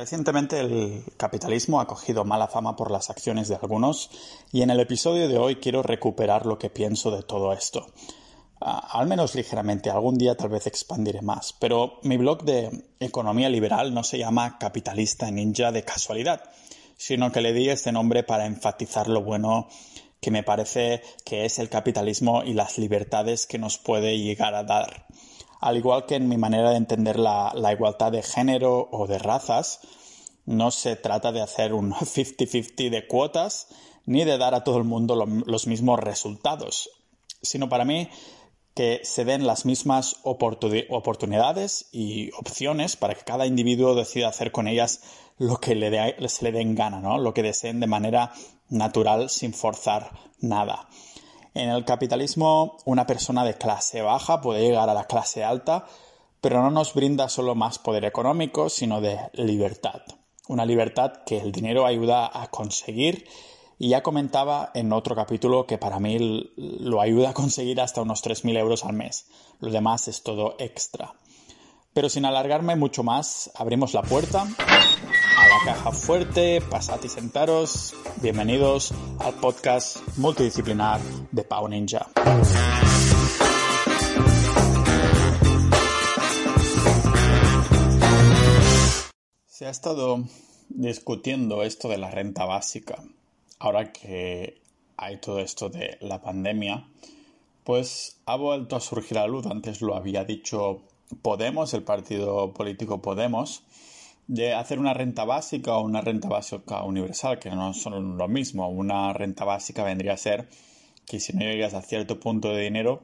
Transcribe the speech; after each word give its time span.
Recientemente 0.00 0.58
el 0.58 1.04
capitalismo 1.18 1.78
ha 1.78 1.86
cogido 1.86 2.24
mala 2.24 2.48
fama 2.48 2.74
por 2.74 2.90
las 2.90 3.10
acciones 3.10 3.48
de 3.48 3.56
algunos 3.56 4.08
y 4.50 4.62
en 4.62 4.70
el 4.70 4.80
episodio 4.80 5.28
de 5.28 5.36
hoy 5.36 5.56
quiero 5.56 5.82
recuperar 5.82 6.46
lo 6.46 6.58
que 6.58 6.70
pienso 6.70 7.10
de 7.10 7.22
todo 7.22 7.52
esto. 7.52 7.86
al 8.60 9.06
menos 9.06 9.34
ligeramente, 9.34 9.90
algún 9.90 10.16
día 10.16 10.38
tal 10.38 10.48
vez 10.48 10.66
expandiré 10.66 11.20
más, 11.20 11.52
pero 11.52 11.98
mi 12.02 12.16
blog 12.16 12.44
de 12.44 12.70
economía 12.98 13.50
liberal 13.50 13.92
no 13.92 14.02
se 14.02 14.16
llama 14.16 14.56
Capitalista 14.58 15.30
Ninja 15.30 15.70
de 15.70 15.84
casualidad, 15.84 16.44
sino 16.96 17.30
que 17.30 17.42
le 17.42 17.52
di 17.52 17.68
este 17.68 17.92
nombre 17.92 18.22
para 18.22 18.46
enfatizar 18.46 19.06
lo 19.06 19.22
bueno 19.22 19.68
que 20.22 20.30
me 20.30 20.42
parece 20.42 21.02
que 21.26 21.44
es 21.44 21.58
el 21.58 21.68
capitalismo 21.68 22.42
y 22.42 22.54
las 22.54 22.78
libertades 22.78 23.46
que 23.46 23.58
nos 23.58 23.76
puede 23.76 24.16
llegar 24.16 24.54
a 24.54 24.64
dar. 24.64 25.04
Al 25.60 25.76
igual 25.76 26.06
que 26.06 26.16
en 26.16 26.28
mi 26.28 26.36
manera 26.36 26.70
de 26.70 26.76
entender 26.76 27.18
la, 27.18 27.52
igualdad 27.72 28.12
de 28.12 28.22
género 28.22 28.88
o 28.90 29.06
de 29.06 29.18
razas, 29.18 29.80
no 30.46 30.70
se 30.70 30.96
trata 30.96 31.32
de 31.32 31.42
hacer 31.42 31.74
un 31.74 31.92
50-50 31.94 32.90
de 32.90 33.06
cuotas 33.06 33.68
ni 34.06 34.24
de 34.24 34.38
dar 34.38 34.54
a 34.54 34.64
todo 34.64 34.78
el 34.78 34.84
mundo 34.84 35.14
los 35.14 35.66
mismos 35.66 36.00
resultados, 36.00 36.90
sino 37.42 37.68
para 37.68 37.84
mí 37.84 38.08
que 38.74 39.00
se 39.02 39.24
den 39.24 39.46
las 39.46 39.66
mismas 39.66 40.16
oportunidades 40.22 41.88
y 41.92 42.30
opciones 42.32 42.96
para 42.96 43.14
que 43.14 43.24
cada 43.24 43.46
individuo 43.46 43.94
decida 43.94 44.28
hacer 44.28 44.52
con 44.52 44.68
ellas 44.68 45.02
lo 45.38 45.58
que 45.58 45.74
le 45.74 45.90
se 46.28 46.44
le 46.44 46.52
den 46.52 46.74
gana, 46.74 47.00
¿no? 47.00 47.18
lo 47.18 47.34
que 47.34 47.42
deseen 47.42 47.80
de 47.80 47.86
manera 47.86 48.32
natural 48.68 49.28
sin 49.28 49.52
forzar 49.52 50.10
nada. 50.38 50.88
En 51.54 51.68
el 51.68 51.84
capitalismo, 51.84 52.78
una 52.84 53.06
persona 53.06 53.44
de 53.44 53.54
clase 53.54 54.02
baja 54.02 54.40
puede 54.40 54.62
llegar 54.62 54.88
a 54.88 54.94
la 54.94 55.04
clase 55.04 55.42
alta, 55.42 55.86
pero 56.40 56.62
no 56.62 56.70
nos 56.70 56.94
brinda 56.94 57.28
solo 57.28 57.54
más 57.54 57.78
poder 57.78 58.04
económico, 58.04 58.68
sino 58.68 59.00
de 59.00 59.18
libertad. 59.34 60.02
Una 60.48 60.64
libertad 60.64 61.24
que 61.26 61.38
el 61.38 61.52
dinero 61.52 61.86
ayuda 61.86 62.30
a 62.32 62.48
conseguir 62.48 63.26
y 63.78 63.88
ya 63.88 64.02
comentaba 64.02 64.70
en 64.74 64.92
otro 64.92 65.16
capítulo 65.16 65.66
que 65.66 65.78
para 65.78 65.98
mí 65.98 66.18
lo 66.56 67.00
ayuda 67.00 67.30
a 67.30 67.34
conseguir 67.34 67.80
hasta 67.80 68.02
unos 68.02 68.22
3.000 68.22 68.58
euros 68.58 68.84
al 68.84 68.92
mes. 68.92 69.26
Lo 69.58 69.70
demás 69.70 70.06
es 70.06 70.22
todo 70.22 70.54
extra. 70.58 71.14
Pero 72.00 72.08
sin 72.08 72.24
alargarme 72.24 72.76
mucho 72.76 73.02
más, 73.02 73.50
abrimos 73.54 73.92
la 73.92 74.00
puerta 74.00 74.44
a 74.44 75.48
la 75.48 75.64
caja 75.66 75.92
fuerte, 75.92 76.62
pasad 76.62 76.98
y 77.04 77.10
sentaros. 77.10 77.94
Bienvenidos 78.22 78.94
al 79.18 79.34
podcast 79.34 79.98
multidisciplinar 80.16 80.98
de 81.30 81.44
Pau 81.44 81.68
Ninja. 81.68 82.06
Se 89.44 89.66
ha 89.66 89.70
estado 89.70 90.24
discutiendo 90.70 91.62
esto 91.62 91.90
de 91.90 91.98
la 91.98 92.10
renta 92.10 92.46
básica. 92.46 92.96
Ahora 93.58 93.92
que 93.92 94.58
hay 94.96 95.18
todo 95.18 95.40
esto 95.40 95.68
de 95.68 95.98
la 96.00 96.22
pandemia, 96.22 96.88
pues 97.62 98.16
ha 98.24 98.36
vuelto 98.36 98.76
a 98.76 98.80
surgir 98.80 99.18
la 99.18 99.26
luz. 99.26 99.44
Antes 99.44 99.82
lo 99.82 99.94
había 99.94 100.24
dicho 100.24 100.80
Podemos, 101.22 101.74
el 101.74 101.82
partido 101.82 102.52
político 102.54 103.02
Podemos, 103.02 103.62
de 104.26 104.54
hacer 104.54 104.78
una 104.78 104.94
renta 104.94 105.24
básica 105.24 105.76
o 105.76 105.84
una 105.84 106.00
renta 106.00 106.28
básica 106.28 106.84
universal, 106.84 107.38
que 107.38 107.50
no 107.50 107.74
son 107.74 108.16
lo 108.16 108.28
mismo. 108.28 108.68
Una 108.68 109.12
renta 109.12 109.44
básica 109.44 109.82
vendría 109.82 110.12
a 110.12 110.16
ser 110.16 110.48
que 111.06 111.18
si 111.18 111.32
no 111.32 111.40
llegas 111.40 111.74
a 111.74 111.82
cierto 111.82 112.20
punto 112.20 112.50
de 112.50 112.62
dinero, 112.62 113.02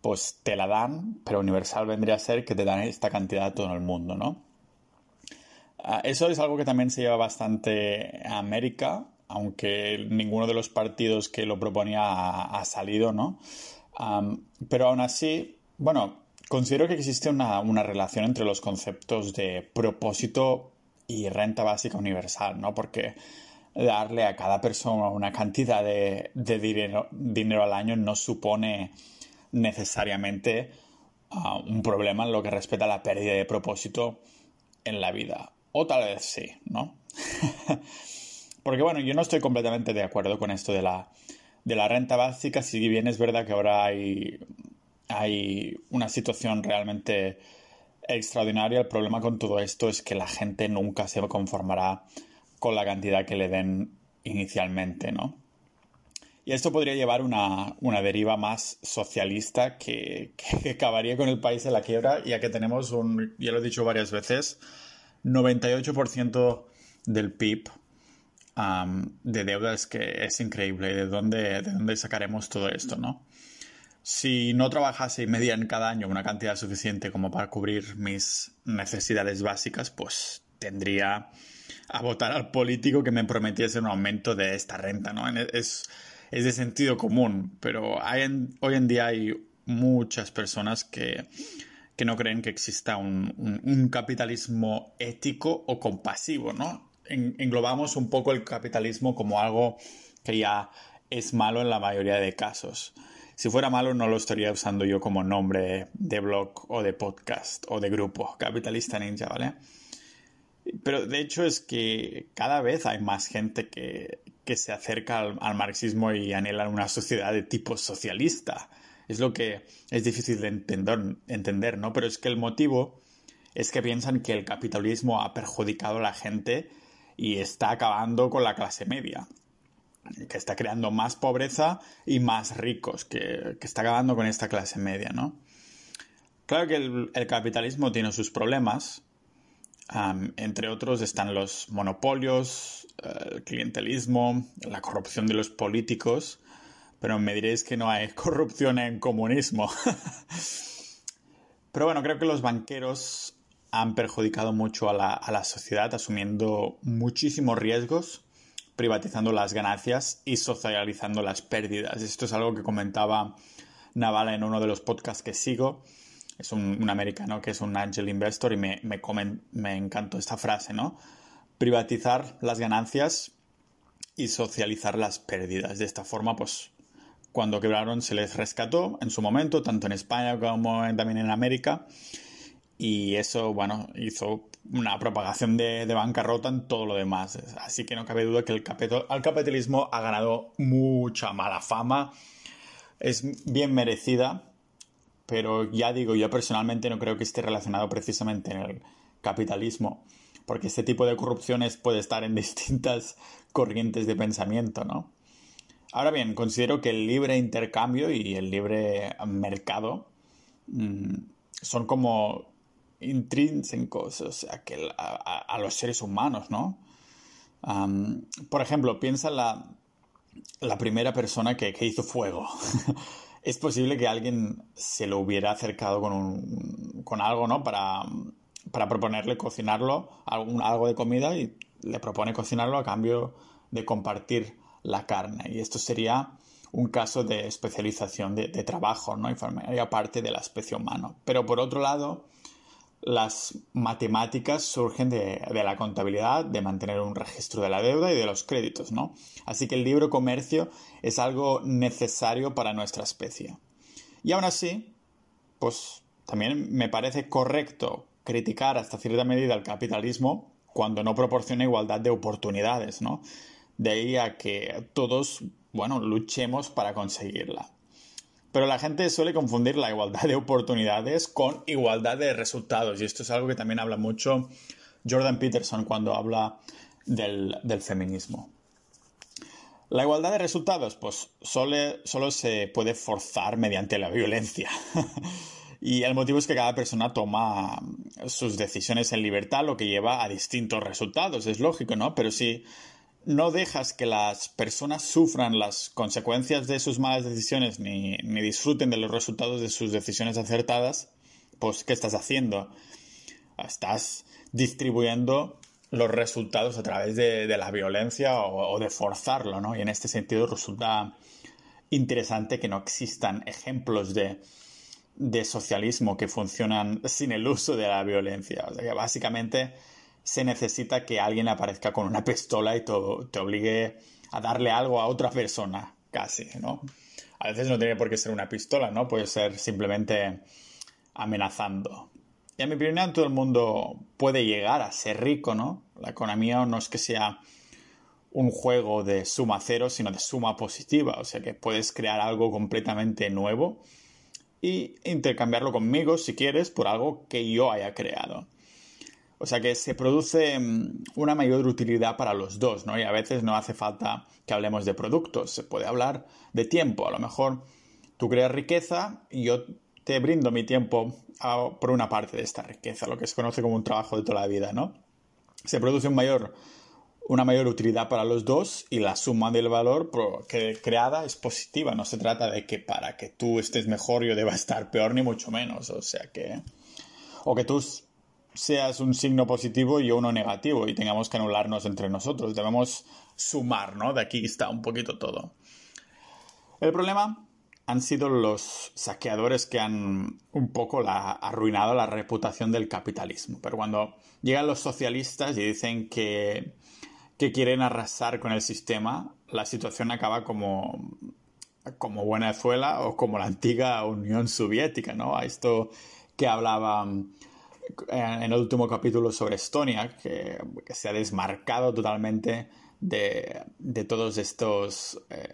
pues 0.00 0.40
te 0.42 0.56
la 0.56 0.66
dan, 0.66 1.20
pero 1.24 1.40
universal 1.40 1.86
vendría 1.86 2.14
a 2.14 2.18
ser 2.18 2.44
que 2.44 2.54
te 2.54 2.64
dan 2.64 2.80
esta 2.80 3.10
cantidad 3.10 3.46
a 3.46 3.54
todo 3.54 3.72
el 3.74 3.80
mundo, 3.80 4.14
¿no? 4.14 4.36
Ah, 5.78 6.00
eso 6.02 6.30
es 6.30 6.38
algo 6.38 6.56
que 6.56 6.64
también 6.64 6.90
se 6.90 7.02
lleva 7.02 7.16
bastante 7.16 8.22
a 8.24 8.38
América, 8.38 9.04
aunque 9.28 10.06
ninguno 10.08 10.46
de 10.46 10.54
los 10.54 10.70
partidos 10.70 11.28
que 11.28 11.44
lo 11.44 11.60
proponía 11.60 12.00
ha, 12.00 12.64
salido, 12.64 13.12
¿no? 13.12 13.38
pero 14.68 14.88
aún 14.88 15.00
así, 15.00 15.58
bueno, 15.78 16.23
Considero 16.54 16.86
que 16.86 16.94
existe 16.94 17.28
una, 17.28 17.82
relación 17.82 18.26
entre 18.26 18.44
los 18.44 18.60
conceptos 18.60 19.32
de 19.34 19.68
propósito 19.74 20.70
y 21.08 21.28
renta 21.28 21.64
básica 21.64 21.98
universal, 21.98 22.60
¿no? 22.60 22.76
Porque 22.76 23.16
darle 23.74 24.22
a 24.22 24.36
cada 24.36 24.60
persona 24.60 25.08
una 25.08 25.32
cantidad 25.32 25.82
de, 25.82 26.30
dinero, 26.32 27.08
dinero, 27.10 27.64
al 27.64 27.72
año 27.72 27.96
no 27.96 28.14
supone 28.14 28.92
necesariamente 29.50 30.70
ah, 31.32 31.56
un 31.56 31.82
problema 31.82 32.22
en 32.22 32.30
lo 32.30 32.40
que 32.40 32.50
respecta 32.50 32.84
a 32.84 32.88
la 32.88 33.02
pérdida 33.02 33.32
de 33.32 33.46
propósito 33.46 34.20
en 34.84 35.00
la 35.00 35.10
vida. 35.10 35.50
O 35.72 35.88
tal 35.88 36.04
vez 36.04 36.24
sí, 36.24 36.52
¿no? 36.66 36.94
Porque 38.62 38.82
bueno, 38.82 39.00
yo 39.00 39.12
no 39.14 39.22
estoy 39.22 39.40
completamente 39.40 39.92
de 39.92 40.04
acuerdo 40.04 40.38
con 40.38 40.52
esto 40.52 40.72
de 40.72 40.82
la, 40.82 41.08
de 41.64 41.74
la 41.74 41.88
renta 41.88 42.14
básica, 42.14 42.62
si 42.62 42.88
bien 42.88 43.08
es 43.08 43.18
verdad 43.18 43.44
que 43.44 43.54
ahora 43.54 43.84
hay 43.84 44.38
hay 45.08 45.76
una 45.90 46.08
situación 46.08 46.62
realmente 46.62 47.38
extraordinaria. 48.08 48.80
El 48.80 48.88
problema 48.88 49.20
con 49.20 49.38
todo 49.38 49.58
esto 49.58 49.88
es 49.88 50.02
que 50.02 50.14
la 50.14 50.26
gente 50.26 50.68
nunca 50.68 51.08
se 51.08 51.20
conformará 51.28 52.04
con 52.58 52.74
la 52.74 52.84
cantidad 52.84 53.26
que 53.26 53.36
le 53.36 53.48
den 53.48 53.92
inicialmente, 54.24 55.12
¿no? 55.12 55.36
Y 56.46 56.52
esto 56.52 56.72
podría 56.72 56.94
llevar 56.94 57.22
una, 57.22 57.74
una 57.80 58.02
deriva 58.02 58.36
más 58.36 58.78
socialista 58.82 59.78
que, 59.78 60.32
que, 60.62 60.70
acabaría 60.70 61.16
con 61.16 61.28
el 61.28 61.40
país 61.40 61.64
en 61.64 61.72
la 61.72 61.80
quiebra, 61.80 62.22
ya 62.24 62.40
que 62.40 62.50
tenemos 62.50 62.90
un, 62.90 63.34
ya 63.38 63.52
lo 63.52 63.58
he 63.58 63.62
dicho 63.62 63.84
varias 63.84 64.10
veces, 64.10 64.58
98% 65.24 66.64
del 67.06 67.32
PIB 67.32 67.70
de 69.24 69.44
deuda 69.44 69.74
es 69.74 69.86
que 69.86 70.24
es 70.24 70.40
increíble. 70.40 70.94
¿De 70.94 71.06
dónde, 71.06 71.62
¿De 71.62 71.72
dónde 71.72 71.96
sacaremos 71.96 72.48
todo 72.48 72.68
esto, 72.68 72.96
no? 72.96 73.22
Si 74.04 74.52
no 74.52 74.68
trabajase 74.68 75.22
y 75.22 75.26
me 75.26 75.40
cada 75.66 75.88
año 75.88 76.08
una 76.08 76.22
cantidad 76.22 76.56
suficiente 76.56 77.10
como 77.10 77.30
para 77.30 77.48
cubrir 77.48 77.96
mis 77.96 78.52
necesidades 78.66 79.40
básicas, 79.42 79.90
pues 79.90 80.42
tendría 80.58 81.30
a 81.88 82.02
votar 82.02 82.32
al 82.32 82.50
político 82.50 83.02
que 83.02 83.10
me 83.10 83.24
prometiese 83.24 83.78
un 83.78 83.86
aumento 83.86 84.34
de 84.34 84.54
esta 84.54 84.76
renta, 84.76 85.14
¿no? 85.14 85.26
Es, 85.28 85.84
es 86.30 86.44
de 86.44 86.52
sentido 86.52 86.98
común, 86.98 87.56
pero 87.60 87.96
hoy 88.60 88.74
en 88.74 88.88
día 88.88 89.06
hay 89.06 89.32
muchas 89.64 90.30
personas 90.30 90.84
que, 90.84 91.26
no 92.04 92.14
creen 92.16 92.42
que 92.42 92.50
exista 92.50 92.98
un, 92.98 93.88
capitalismo 93.90 94.94
ético 94.98 95.64
o 95.66 95.80
compasivo, 95.80 96.52
¿no? 96.52 96.90
englobamos 97.06 97.96
un 97.96 98.10
poco 98.10 98.32
el 98.32 98.44
capitalismo 98.44 99.14
como 99.14 99.40
algo 99.40 99.78
que 100.22 100.36
ya 100.36 100.70
es 101.08 101.32
malo 101.32 101.62
en 101.62 101.70
la 101.70 101.80
mayoría 101.80 102.16
de 102.16 102.34
casos. 102.34 102.92
Si 103.36 103.50
fuera 103.50 103.68
malo 103.68 103.94
no 103.94 104.06
lo 104.06 104.16
estaría 104.16 104.52
usando 104.52 104.84
yo 104.84 105.00
como 105.00 105.24
nombre 105.24 105.88
de 105.92 106.20
blog 106.20 106.70
o 106.70 106.82
de 106.82 106.92
podcast 106.92 107.64
o 107.68 107.80
de 107.80 107.90
grupo, 107.90 108.36
Capitalista 108.38 108.98
Ninja, 109.00 109.26
¿vale? 109.26 109.54
Pero 110.84 111.06
de 111.06 111.18
hecho 111.18 111.44
es 111.44 111.60
que 111.60 112.28
cada 112.34 112.62
vez 112.62 112.86
hay 112.86 113.00
más 113.00 113.26
gente 113.26 113.68
que, 113.68 114.20
se 114.54 114.72
acerca 114.72 115.20
al, 115.20 115.54
marxismo 115.56 116.12
y 116.12 116.32
anhela 116.32 116.68
una 116.68 116.88
sociedad 116.88 117.32
de 117.32 117.42
tipo 117.42 117.76
socialista. 117.76 118.70
Es 119.08 119.18
lo 119.18 119.32
que 119.32 119.62
es 119.90 120.04
difícil 120.04 120.40
de 120.40 120.48
entender, 120.48 121.16
entender, 121.26 121.76
¿no? 121.76 121.92
Pero 121.92 122.06
es 122.06 122.18
que 122.18 122.28
el 122.28 122.36
motivo 122.36 123.02
es 123.54 123.72
que 123.72 123.82
piensan 123.82 124.20
que 124.20 124.32
el 124.32 124.44
capitalismo 124.44 125.22
ha 125.22 125.34
perjudicado 125.34 125.98
a 125.98 126.02
la 126.02 126.14
gente 126.14 126.70
y 127.16 127.38
está 127.38 127.70
acabando 127.70 128.30
con 128.30 128.44
la 128.44 128.54
clase 128.54 128.86
media 128.86 129.26
que 130.28 130.38
está 130.38 130.56
creando 130.56 130.90
más 130.90 131.16
pobreza 131.16 131.80
y 132.06 132.20
más 132.20 132.56
ricos, 132.56 133.04
que, 133.04 133.56
está 133.60 133.82
acabando 133.82 134.16
con 134.16 134.26
esta 134.26 134.48
clase 134.48 134.78
media, 134.78 135.10
¿no? 135.14 135.36
Claro 136.46 136.68
que 136.68 136.76
el, 136.76 137.26
capitalismo 137.26 137.90
tiene 137.90 138.12
sus 138.12 138.30
problemas. 138.30 139.02
entre 140.36 140.68
otros 140.68 141.00
están 141.00 141.34
los 141.34 141.70
monopolios, 141.70 142.86
el 143.02 143.44
clientelismo, 143.44 144.46
la 144.60 144.80
corrupción 144.80 145.26
de 145.26 145.34
los 145.34 145.48
políticos. 145.48 146.40
Pero 147.00 147.18
me 147.18 147.34
diréis 147.34 147.64
que 147.64 147.76
no 147.76 147.90
hay 147.90 148.08
corrupción 148.14 148.78
en 148.78 149.00
comunismo. 149.00 149.70
pero 151.72 151.86
bueno, 151.86 152.02
creo 152.02 152.18
que 152.18 152.26
los 152.26 152.42
banqueros 152.42 153.36
han 153.70 153.94
perjudicado 153.94 154.52
mucho 154.52 154.88
a 154.88 154.92
la, 154.92 155.12
a 155.14 155.32
la 155.32 155.44
sociedad 155.44 155.92
asumiendo 155.94 156.78
muchísimos 156.82 157.58
riesgos 157.58 158.23
privatizando 158.76 159.32
las 159.32 159.52
ganancias 159.52 160.22
y 160.24 160.36
socializando 160.36 161.22
las 161.22 161.42
pérdidas. 161.42 162.02
Esto 162.02 162.24
es 162.24 162.32
algo 162.32 162.54
que 162.54 162.62
comentaba 162.62 163.36
Navala 163.94 164.34
en 164.34 164.44
uno 164.44 164.60
de 164.60 164.66
los 164.66 164.80
podcasts 164.80 165.22
que 165.22 165.34
sigo. 165.34 165.82
Es 166.38 166.50
un, 166.50 166.88
americano 166.90 167.40
que 167.40 167.52
es 167.52 167.60
un 167.60 167.76
angel 167.76 168.08
investor 168.08 168.52
y 168.52 168.56
me, 168.56 168.80
me, 168.82 169.00
me 169.52 169.76
encantó 169.76 170.18
esta 170.18 170.36
frase, 170.36 170.72
¿no? 170.72 170.98
Privatizar 171.58 172.36
las 172.40 172.58
ganancias 172.58 173.32
y 174.16 174.28
socializar 174.28 174.98
las 174.98 175.20
pérdidas. 175.20 175.78
De 175.78 175.84
esta 175.84 176.04
forma, 176.04 176.34
pues, 176.34 176.70
cuando 177.30 177.60
quebraron 177.60 178.02
se 178.02 178.14
les 178.14 178.36
rescató 178.36 178.98
en 179.00 179.10
su 179.10 179.22
momento, 179.22 179.62
tanto 179.62 179.86
en 179.86 179.92
España 179.92 180.38
como 180.38 180.82
también 180.96 181.18
en 181.18 181.30
América. 181.30 181.86
Y 182.78 183.14
eso, 183.16 183.52
bueno, 183.52 183.88
hizo 183.94 184.48
una 184.72 184.98
propagación 184.98 185.56
de, 185.56 185.86
bancarrota 185.86 186.48
en 186.48 186.66
todo 186.66 186.86
lo 186.86 186.94
demás. 186.94 187.36
Así 187.58 187.84
que 187.84 187.96
no 187.96 188.04
cabe 188.04 188.24
duda 188.24 188.44
que 188.44 188.52
el, 188.52 188.64
el 189.10 189.22
capitalismo 189.22 189.88
ha 189.92 190.00
ganado 190.00 190.52
mucha 190.58 191.32
mala 191.32 191.60
fama. 191.60 192.12
Es 193.00 193.44
bien 193.44 193.74
merecida, 193.74 194.50
pero 195.26 195.70
ya 195.70 195.92
digo, 195.92 196.14
yo 196.14 196.30
personalmente 196.30 196.90
no 196.90 196.98
creo 196.98 197.16
que 197.16 197.24
esté 197.24 197.42
relacionado 197.42 197.88
precisamente 197.88 198.52
en 198.52 198.60
el 198.60 198.82
capitalismo, 199.20 200.04
porque 200.46 200.68
este 200.68 200.82
tipo 200.82 201.06
de 201.06 201.16
corrupciones 201.16 201.76
puede 201.76 201.98
estar 201.98 202.24
en 202.24 202.34
distintas 202.34 203.16
corrientes 203.52 204.06
de 204.06 204.16
pensamiento, 204.16 204.84
¿no? 204.84 205.12
Ahora 205.92 206.10
bien, 206.10 206.34
considero 206.34 206.80
que 206.80 206.90
el 206.90 207.06
libre 207.06 207.36
intercambio 207.36 208.10
y 208.10 208.34
el 208.34 208.50
libre 208.50 209.14
mercado 209.26 210.08
mm, 210.66 211.14
son 211.62 211.86
como 211.86 212.53
intrínsecos, 213.10 214.20
o 214.20 214.32
sea, 214.32 214.62
que 214.64 214.88
a, 214.96 215.58
los 215.58 215.74
seres 215.74 216.02
humanos, 216.02 216.50
¿no? 216.50 216.78
por 218.50 218.60
ejemplo, 218.60 219.00
piensa 219.00 219.30
la, 219.30 219.64
la 220.60 220.76
primera 220.76 221.12
persona 221.12 221.56
que, 221.56 221.74
hizo 221.80 222.02
fuego. 222.02 222.46
es 223.42 223.58
posible 223.58 223.96
que 223.96 224.08
alguien 224.08 224.64
se 224.74 225.06
lo 225.06 225.18
hubiera 225.18 225.50
acercado 225.50 226.00
con, 226.00 226.12
un, 226.12 227.02
con 227.04 227.20
algo, 227.20 227.46
¿no? 227.48 227.62
Para, 227.62 228.02
para 228.70 228.88
proponerle 228.88 229.36
cocinarlo, 229.36 230.10
algo 230.26 230.86
de 230.86 230.94
comida, 230.94 231.36
y 231.36 231.56
le 231.82 232.00
propone 232.00 232.32
cocinarlo 232.32 232.78
a 232.78 232.84
cambio 232.84 233.34
de 233.70 233.84
compartir 233.84 234.58
la 234.82 235.06
carne. 235.06 235.44
Y 235.50 235.60
esto 235.60 235.78
sería 235.78 236.32
un 236.72 236.88
caso 236.88 237.22
de 237.22 237.46
especialización 237.46 238.34
de, 238.34 238.48
trabajo, 238.64 239.16
¿no? 239.16 239.30
Y 239.30 239.34
formaría 239.36 239.88
parte 239.90 240.22
de 240.22 240.30
la 240.30 240.38
especie 240.38 240.76
humana. 240.76 241.14
Pero 241.24 241.46
por 241.46 241.60
otro 241.60 241.80
lado, 241.80 242.24
las 243.04 243.58
matemáticas 243.74 244.62
surgen 244.62 245.10
de, 245.10 245.42
la 245.52 245.76
contabilidad, 245.76 246.44
de 246.44 246.62
mantener 246.62 247.00
un 247.00 247.14
registro 247.14 247.60
de 247.60 247.68
la 247.68 247.82
deuda 247.82 248.10
y 248.10 248.16
de 248.16 248.24
los 248.24 248.44
créditos, 248.44 248.92
¿no? 248.92 249.14
Así 249.44 249.68
que 249.68 249.74
el 249.74 249.84
libro 249.84 250.08
comercio 250.08 250.70
es 251.02 251.18
algo 251.18 251.60
necesario 251.64 252.54
para 252.54 252.72
nuestra 252.72 253.04
especie. 253.04 253.58
Y 254.22 254.32
aún 254.32 254.44
así, 254.44 254.94
pues 255.58 256.02
también 256.24 256.72
me 256.72 256.88
parece 256.88 257.28
correcto 257.28 258.06
criticar 258.24 258.78
hasta 258.78 258.96
cierta 258.96 259.24
medida 259.24 259.52
el 259.52 259.62
capitalismo 259.62 260.50
cuando 260.72 261.04
no 261.04 261.14
proporciona 261.14 261.64
igualdad 261.64 262.00
de 262.00 262.08
oportunidades, 262.08 263.02
¿no? 263.02 263.20
De 263.76 263.90
ahí 263.90 264.16
a 264.16 264.38
que 264.38 264.88
todos, 264.94 265.44
bueno, 265.74 266.00
luchemos 266.00 266.70
para 266.70 266.94
conseguirla. 266.94 267.73
Pero 268.54 268.66
la 268.66 268.78
gente 268.78 269.10
suele 269.10 269.34
confundir 269.34 269.74
la 269.74 269.90
igualdad 269.90 270.22
de 270.22 270.36
oportunidades 270.36 271.26
con 271.26 271.64
igualdad 271.66 272.16
de 272.16 272.32
resultados. 272.34 273.00
Y 273.00 273.04
esto 273.04 273.24
es 273.24 273.30
algo 273.32 273.48
que 273.48 273.56
también 273.56 273.80
habla 273.80 273.96
mucho 273.96 274.48
Jordan 275.10 275.40
Peterson 275.40 275.84
cuando 275.84 276.14
habla 276.14 276.60
del, 277.04 277.58
feminismo. 277.80 278.50
La 279.90 280.04
igualdad 280.04 280.30
de 280.30 280.38
resultados, 280.38 280.94
pues 280.94 281.30
solo 281.42 282.30
se 282.30 282.70
puede 282.72 282.94
forzar 282.94 283.56
mediante 283.56 283.98
la 283.98 284.08
violencia. 284.08 284.70
y 285.80 286.04
el 286.04 286.14
motivo 286.14 286.38
es 286.38 286.46
que 286.46 286.54
cada 286.54 286.76
persona 286.76 287.12
toma 287.12 287.82
sus 288.28 288.56
decisiones 288.56 289.12
en 289.12 289.22
libertad, 289.22 289.64
lo 289.64 289.76
que 289.76 289.88
lleva 289.88 290.22
a 290.22 290.28
distintos 290.28 290.80
resultados. 290.80 291.48
Es 291.48 291.58
lógico, 291.58 291.96
¿no? 291.96 292.14
Pero 292.14 292.30
si 292.30 292.62
no 293.26 293.50
dejas 293.50 293.92
que 293.92 294.06
las 294.06 294.48
personas 294.48 295.02
sufran 295.02 295.58
las 295.58 295.90
consecuencias 295.90 296.66
de 296.66 296.78
sus 296.78 296.98
malas 296.98 297.24
decisiones 297.24 297.80
ni, 297.80 298.16
disfruten 298.18 298.90
de 298.90 298.96
los 298.96 299.10
resultados 299.10 299.60
de 299.60 299.68
sus 299.68 299.92
decisiones 299.92 300.36
acertadas, 300.36 301.08
pues 301.58 301.84
¿qué 301.84 301.92
estás 301.92 302.14
haciendo? 302.14 302.70
Estás 303.58 304.24
distribuyendo 304.52 305.58
los 305.90 306.10
resultados 306.10 306.76
a 306.78 306.82
través 306.82 307.16
de, 307.16 307.46
la 307.56 307.70
violencia 307.70 308.40
o, 308.40 308.78
de 308.78 308.90
forzarlo, 308.90 309.60
¿no? 309.60 309.76
Y 309.76 309.80
en 309.80 309.88
este 309.88 310.08
sentido 310.08 310.46
resulta 310.46 311.16
interesante 311.90 312.58
que 312.58 312.68
no 312.68 312.78
existan 312.78 313.42
ejemplos 313.46 314.12
de, 314.12 314.40
de 315.14 315.44
socialismo 315.44 316.16
que 316.16 316.28
funcionan 316.28 317.00
sin 317.04 317.32
el 317.32 317.46
uso 317.46 317.76
de 317.76 317.86
la 317.86 318.02
violencia. 318.02 318.66
O 318.68 318.74
sea 318.74 318.82
que 318.82 318.92
básicamente 318.92 319.72
se 320.24 320.42
necesita 320.42 321.04
que 321.04 321.20
alguien 321.20 321.48
aparezca 321.48 321.92
con 321.92 322.06
una 322.06 322.24
pistola 322.24 322.74
y 322.76 322.84
te, 322.84 322.92
obligue 322.92 323.98
a 324.32 324.40
darle 324.40 324.70
algo 324.70 325.00
a 325.00 325.06
otra 325.06 325.30
persona, 325.30 325.94
casi, 326.10 326.48
¿no? 326.60 326.80
A 327.38 327.48
veces 327.48 327.68
no 327.68 327.78
tiene 327.78 327.94
por 327.94 328.08
qué 328.08 328.16
ser 328.16 328.32
una 328.32 328.48
pistola, 328.48 328.90
¿no? 328.90 329.06
Puede 329.06 329.26
ser 329.26 329.58
simplemente 329.58 330.40
amenazando. 331.12 332.10
Y 332.56 332.62
a 332.62 332.66
mi 332.66 332.74
opinión, 332.74 333.12
todo 333.12 333.26
el 333.26 333.32
mundo 333.32 333.96
puede 334.16 334.46
llegar 334.46 334.80
a 334.80 334.90
ser 334.92 335.22
rico, 335.22 335.54
¿no? 335.54 335.82
La 336.00 336.10
economía 336.10 336.64
no 336.64 336.78
es 336.78 336.88
que 336.88 336.98
sea 336.98 337.40
un 338.32 338.50
juego 338.50 339.04
de 339.04 339.26
suma 339.26 339.60
cero, 339.60 339.90
sino 339.90 340.10
de 340.10 340.18
suma 340.18 340.56
positiva. 340.56 341.16
O 341.18 341.24
sea 341.24 341.42
que 341.42 341.52
puedes 341.52 341.92
crear 341.92 342.20
algo 342.20 342.50
completamente 342.50 343.28
nuevo 343.28 343.82
y 344.62 344.94
intercambiarlo 345.04 345.70
conmigo, 345.70 346.16
si 346.16 346.34
quieres, 346.34 346.70
por 346.70 346.88
algo 346.88 347.26
que 347.28 347.50
yo 347.50 347.70
haya 347.70 347.92
creado. 347.94 348.46
O 349.44 349.46
sea 349.46 349.60
que 349.60 349.74
se 349.74 349.94
produce 349.94 350.58
mm, 350.58 351.04
una 351.16 351.34
mayor 351.34 351.66
utilidad 351.66 352.16
para 352.16 352.32
los 352.32 352.58
dos, 352.58 352.86
¿no? 352.86 352.98
Y 352.98 353.02
a 353.02 353.12
veces 353.12 353.42
no 353.42 353.54
hace 353.54 353.74
falta 353.74 354.26
que 354.46 354.54
hablemos 354.54 354.86
de 354.86 354.94
productos, 354.94 355.50
se 355.50 355.64
puede 355.64 355.84
hablar 355.84 356.24
de 356.54 356.64
tiempo. 356.64 357.06
A 357.06 357.10
lo 357.10 357.18
mejor 357.18 357.62
tú 358.16 358.30
creas 358.30 358.50
riqueza 358.50 359.26
y 359.28 359.44
yo 359.44 359.66
te 360.02 360.18
brindo 360.18 360.50
mi 360.50 360.64
tiempo 360.64 361.26
por 361.78 361.90
una 361.90 362.08
parte 362.08 362.38
de 362.38 362.42
esta 362.42 362.62
riqueza, 362.62 363.06
lo 363.06 363.18
que 363.18 363.26
se 363.26 363.34
conoce 363.34 363.60
como 363.60 363.74
un 363.74 363.84
trabajo 363.84 364.16
de 364.16 364.22
toda 364.22 364.40
la 364.40 364.46
vida, 364.46 364.72
¿no? 364.72 364.94
Se 365.62 365.78
produce 365.78 366.08
un 366.08 366.14
mayor, 366.14 366.54
una 367.28 367.44
mayor 367.44 367.66
utilidad 367.66 368.08
para 368.08 368.24
los 368.24 368.46
dos 368.46 368.86
y 368.88 369.00
la 369.00 369.14
suma 369.14 369.50
del 369.50 369.68
valor 369.68 370.10
que 370.48 370.80
creada 370.82 371.26
es 371.26 371.36
positiva. 371.36 371.94
No 371.94 372.06
se 372.06 372.16
trata 372.16 372.50
de 372.50 372.64
que 372.64 372.78
para 372.78 373.18
que 373.18 373.28
tú 373.28 373.58
estés 373.58 373.88
mejor 373.88 374.24
yo 374.24 374.36
deba 374.36 374.54
estar 374.54 374.90
peor, 374.90 375.12
ni 375.12 375.20
mucho 375.20 375.50
menos. 375.50 375.90
O 375.90 376.00
sea 376.00 376.30
que. 376.32 376.62
O 377.44 377.54
que 377.54 377.64
tú 377.64 377.82
seas 378.54 379.00
un 379.00 379.14
signo 379.14 379.46
positivo 379.46 380.00
y 380.00 380.10
uno 380.10 380.32
negativo 380.32 380.88
y 380.88 380.94
tengamos 380.94 381.28
que 381.28 381.36
anularnos 381.36 381.84
entre 381.86 382.08
nosotros. 382.08 382.54
Debemos 382.54 383.04
sumar, 383.36 383.96
¿no? 383.96 384.12
De 384.12 384.22
aquí 384.22 384.44
está 384.44 384.70
un 384.70 384.80
poquito 384.80 385.18
todo. 385.18 385.54
El 386.80 386.92
problema 386.92 387.46
han 387.86 388.00
sido 388.00 388.28
los 388.28 388.92
saqueadores 388.94 389.66
que 389.66 389.80
han 389.80 390.38
un 390.52 390.72
poco 390.72 391.02
la, 391.02 391.32
arruinado 391.32 391.94
la 391.94 392.06
reputación 392.06 392.72
del 392.72 392.88
capitalismo. 392.88 393.58
Pero 393.60 393.76
cuando 393.76 394.14
llegan 394.42 394.66
los 394.66 394.80
socialistas 394.80 395.56
y 395.58 395.64
dicen 395.64 396.08
que, 396.08 396.74
que 397.36 397.52
quieren 397.52 397.82
arrasar 397.82 398.40
con 398.40 398.52
el 398.52 398.62
sistema, 398.62 399.34
la 399.48 399.66
situación 399.66 400.10
acaba 400.12 400.44
como, 400.44 401.18
como 401.98 402.30
Venezuela 402.30 403.00
o 403.00 403.16
como 403.16 403.38
la 403.38 403.46
antigua 403.46 404.04
Unión 404.04 404.48
Soviética, 404.48 405.12
¿no? 405.12 405.36
A 405.36 405.44
esto 405.44 405.90
que 406.36 406.46
hablaba 406.46 407.06
en 408.08 408.42
el 408.42 408.52
último 408.52 408.88
capítulo 408.88 409.32
sobre 409.32 409.56
Estonia, 409.56 410.16
que, 410.16 410.58
se 410.90 411.08
ha 411.08 411.12
desmarcado 411.12 411.92
totalmente 411.92 412.68
de, 413.00 413.62
de 413.78 414.04
todas 414.04 414.38
eh, 414.38 415.48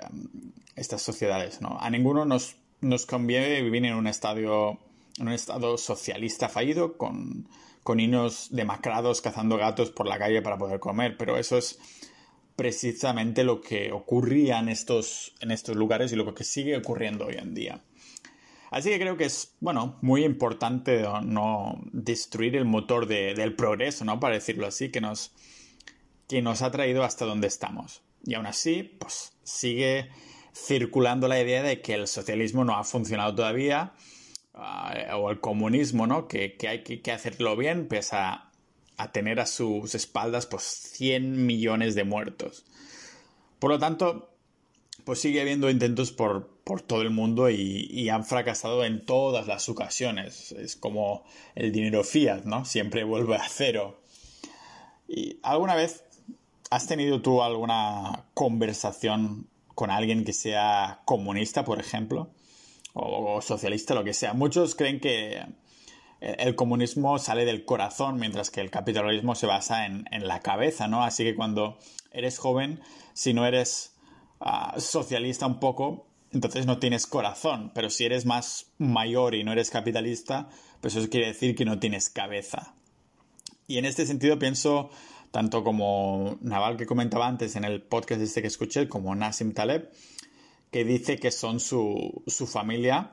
estas 0.77 1.03
sociedades. 1.03 1.61
¿no? 1.61 1.79
A 1.81 1.91
ninguno 1.91 2.25
nos, 2.25 2.57
nos 2.81 3.07
conviene 3.07 3.63
vivir 3.63 3.85
en 3.85 3.95
un 3.95 4.07
estadio 4.07 4.79
en 5.19 5.29
un 5.29 5.35
estado 5.35 5.77
socialista 5.77 6.49
fallido 6.49 6.97
con, 6.97 7.47
con 7.83 7.99
niños 7.99 8.49
demacrados 8.51 9.21
cazando 9.21 9.57
gatos 9.59 9.91
por 9.91 10.07
la 10.07 10.19
calle 10.19 10.43
para 10.43 10.59
poder 10.59 10.81
comer, 10.81 11.17
pero 11.19 11.37
eso 11.37 11.59
es 11.59 11.79
precisamente 12.57 13.45
lo 13.45 13.61
que 13.61 13.93
ocurría 13.93 14.59
en 14.59 14.69
estos, 14.69 15.35
en 15.41 15.51
estos 15.51 15.77
lugares 15.77 16.13
y 16.13 16.17
lo 16.17 16.35
que 16.35 16.45
sigue 16.45 16.77
ocurriendo 16.77 17.27
hoy 17.27 17.37
en 17.37 17.55
día. 17.55 17.83
Así 18.71 18.89
que 18.89 19.01
creo 19.01 19.17
que 19.17 19.25
es, 19.25 19.57
bueno, 19.61 19.99
muy 20.01 20.25
importante 20.25 21.03
no 21.25 21.81
destruir 21.93 22.55
el 22.55 22.65
motor 22.65 23.07
del 23.07 23.55
progreso, 23.57 24.05
¿no? 24.05 24.21
Para 24.21 24.35
decirlo 24.35 24.67
así, 24.67 24.91
que 24.91 25.01
nos, 25.01 25.33
que 26.29 26.41
nos 26.41 26.63
ha 26.63 26.71
traído 26.71 27.03
hasta 27.03 27.25
donde 27.25 27.49
estamos. 27.49 28.03
Y 28.25 28.35
aún 28.35 28.47
así, 28.47 28.85
pues 28.85 29.33
sigue 29.43 30.09
circulando 30.55 31.27
la 31.27 31.41
idea 31.41 31.63
de 31.63 31.81
que 31.81 31.95
el 31.95 32.07
socialismo 32.07 32.65
no 32.65 32.77
ha 32.77 32.85
funcionado 32.85 33.35
todavía, 33.35 33.93
uh, 34.55 35.17
o 35.17 35.31
el 35.31 35.41
comunismo, 35.41 36.07
¿no? 36.07 36.29
Que, 36.29 36.57
que 36.57 36.69
hay 36.69 36.83
que, 36.85 37.13
hacerlo 37.13 37.57
bien, 37.57 37.89
pese 37.89 38.15
a, 38.15 38.53
a 38.99 39.11
tener 39.11 39.41
a 39.41 39.47
sus 39.47 39.97
espaldas, 39.97 40.47
pues, 40.47 40.63
100 40.63 41.45
millones 41.45 41.97
de 41.97 42.05
muertos. 42.05 42.65
Por 43.59 43.71
lo 43.71 43.81
tanto, 43.81 44.31
pues 45.05 45.21
sigue 45.21 45.41
habiendo 45.41 45.71
intentos 45.71 46.13
por, 46.13 46.60
por 46.71 46.83
todo 46.83 47.03
el 47.03 47.11
mundo 47.11 47.51
y, 47.51 48.09
han 48.11 48.25
fracasado 48.25 48.85
en 48.85 49.05
todas 49.05 49.49
las 49.49 49.69
ocasiones. 49.69 50.53
Es 50.53 50.77
como 50.77 51.25
el 51.57 51.73
dinero 51.73 52.05
fiat, 52.05 52.45
¿no? 52.45 52.65
Siempre 52.65 53.03
vuelve 53.03 53.35
a 53.35 53.49
cero. 53.49 54.01
¿Y 55.09 55.41
alguna 55.43 55.75
vez 55.75 56.05
has 56.71 56.87
tenido 56.87 57.23
tú 57.23 57.43
alguna 57.43 58.27
conversación 58.35 59.49
con 59.75 59.91
alguien 59.91 60.25
que 60.25 60.33
sea 60.33 61.01
comunista, 61.07 61.65
por 61.65 61.81
ejemplo? 61.81 62.31
O, 62.95 63.41
socialista, 63.43 63.97
lo 63.97 64.05
que 64.05 64.15
sea. 64.15 64.33
Muchos 64.33 64.77
creen 64.77 65.01
que, 65.01 65.45
el 66.21 66.55
comunismo 66.55 67.19
sale 67.19 67.47
del 67.47 67.65
corazón, 67.65 68.21
mientras 68.21 68.53
que 68.53 68.61
el 68.61 68.71
capitalismo 68.71 69.35
se 69.35 69.47
basa 69.47 69.87
en, 69.87 70.05
la 70.21 70.39
cabeza, 70.39 70.87
¿no? 70.87 71.03
Así 71.03 71.25
que 71.25 71.35
cuando 71.35 71.79
eres 72.13 72.39
joven, 72.39 72.81
si 73.13 73.35
no 73.35 73.45
eres 73.45 73.97
ah, 74.39 74.77
socialista 74.79 75.49
un 75.49 75.59
poco, 75.59 76.10
entonces 76.33 76.67
no 76.67 76.79
tienes 76.79 77.07
corazón, 77.07 77.73
pero 77.75 77.91
si 77.91 78.05
eres 78.05 78.25
más 78.27 78.67
mayor 78.79 79.35
y 79.35 79.43
no 79.43 79.53
eres 79.53 79.71
capitalista, 79.71 80.49
pues 80.81 80.95
eso 80.95 81.09
quiere 81.11 81.29
decir 81.29 81.57
que 81.57 81.65
no 81.65 81.79
tienes 81.79 82.09
cabeza. 82.09 82.75
Y 83.67 83.79
en 83.79 83.85
este 83.85 84.07
sentido 84.07 84.39
pienso, 84.39 84.91
tanto 85.31 85.65
como 85.65 86.39
Naval 86.41 86.77
que 86.77 86.87
comentaba 86.87 87.27
antes 87.27 87.57
en 87.57 87.65
el 87.65 87.83
podcast 87.83 88.21
este 88.21 88.43
que 88.43 88.49
escuché, 88.49 88.89
como 88.89 89.15
Nassim 89.15 89.53
Taleb, 89.53 89.91
que 90.71 90.85
dice 90.85 91.19
que 91.19 91.31
son 91.31 91.61
su, 91.61 92.23
su 92.27 92.47
familia, 92.47 93.13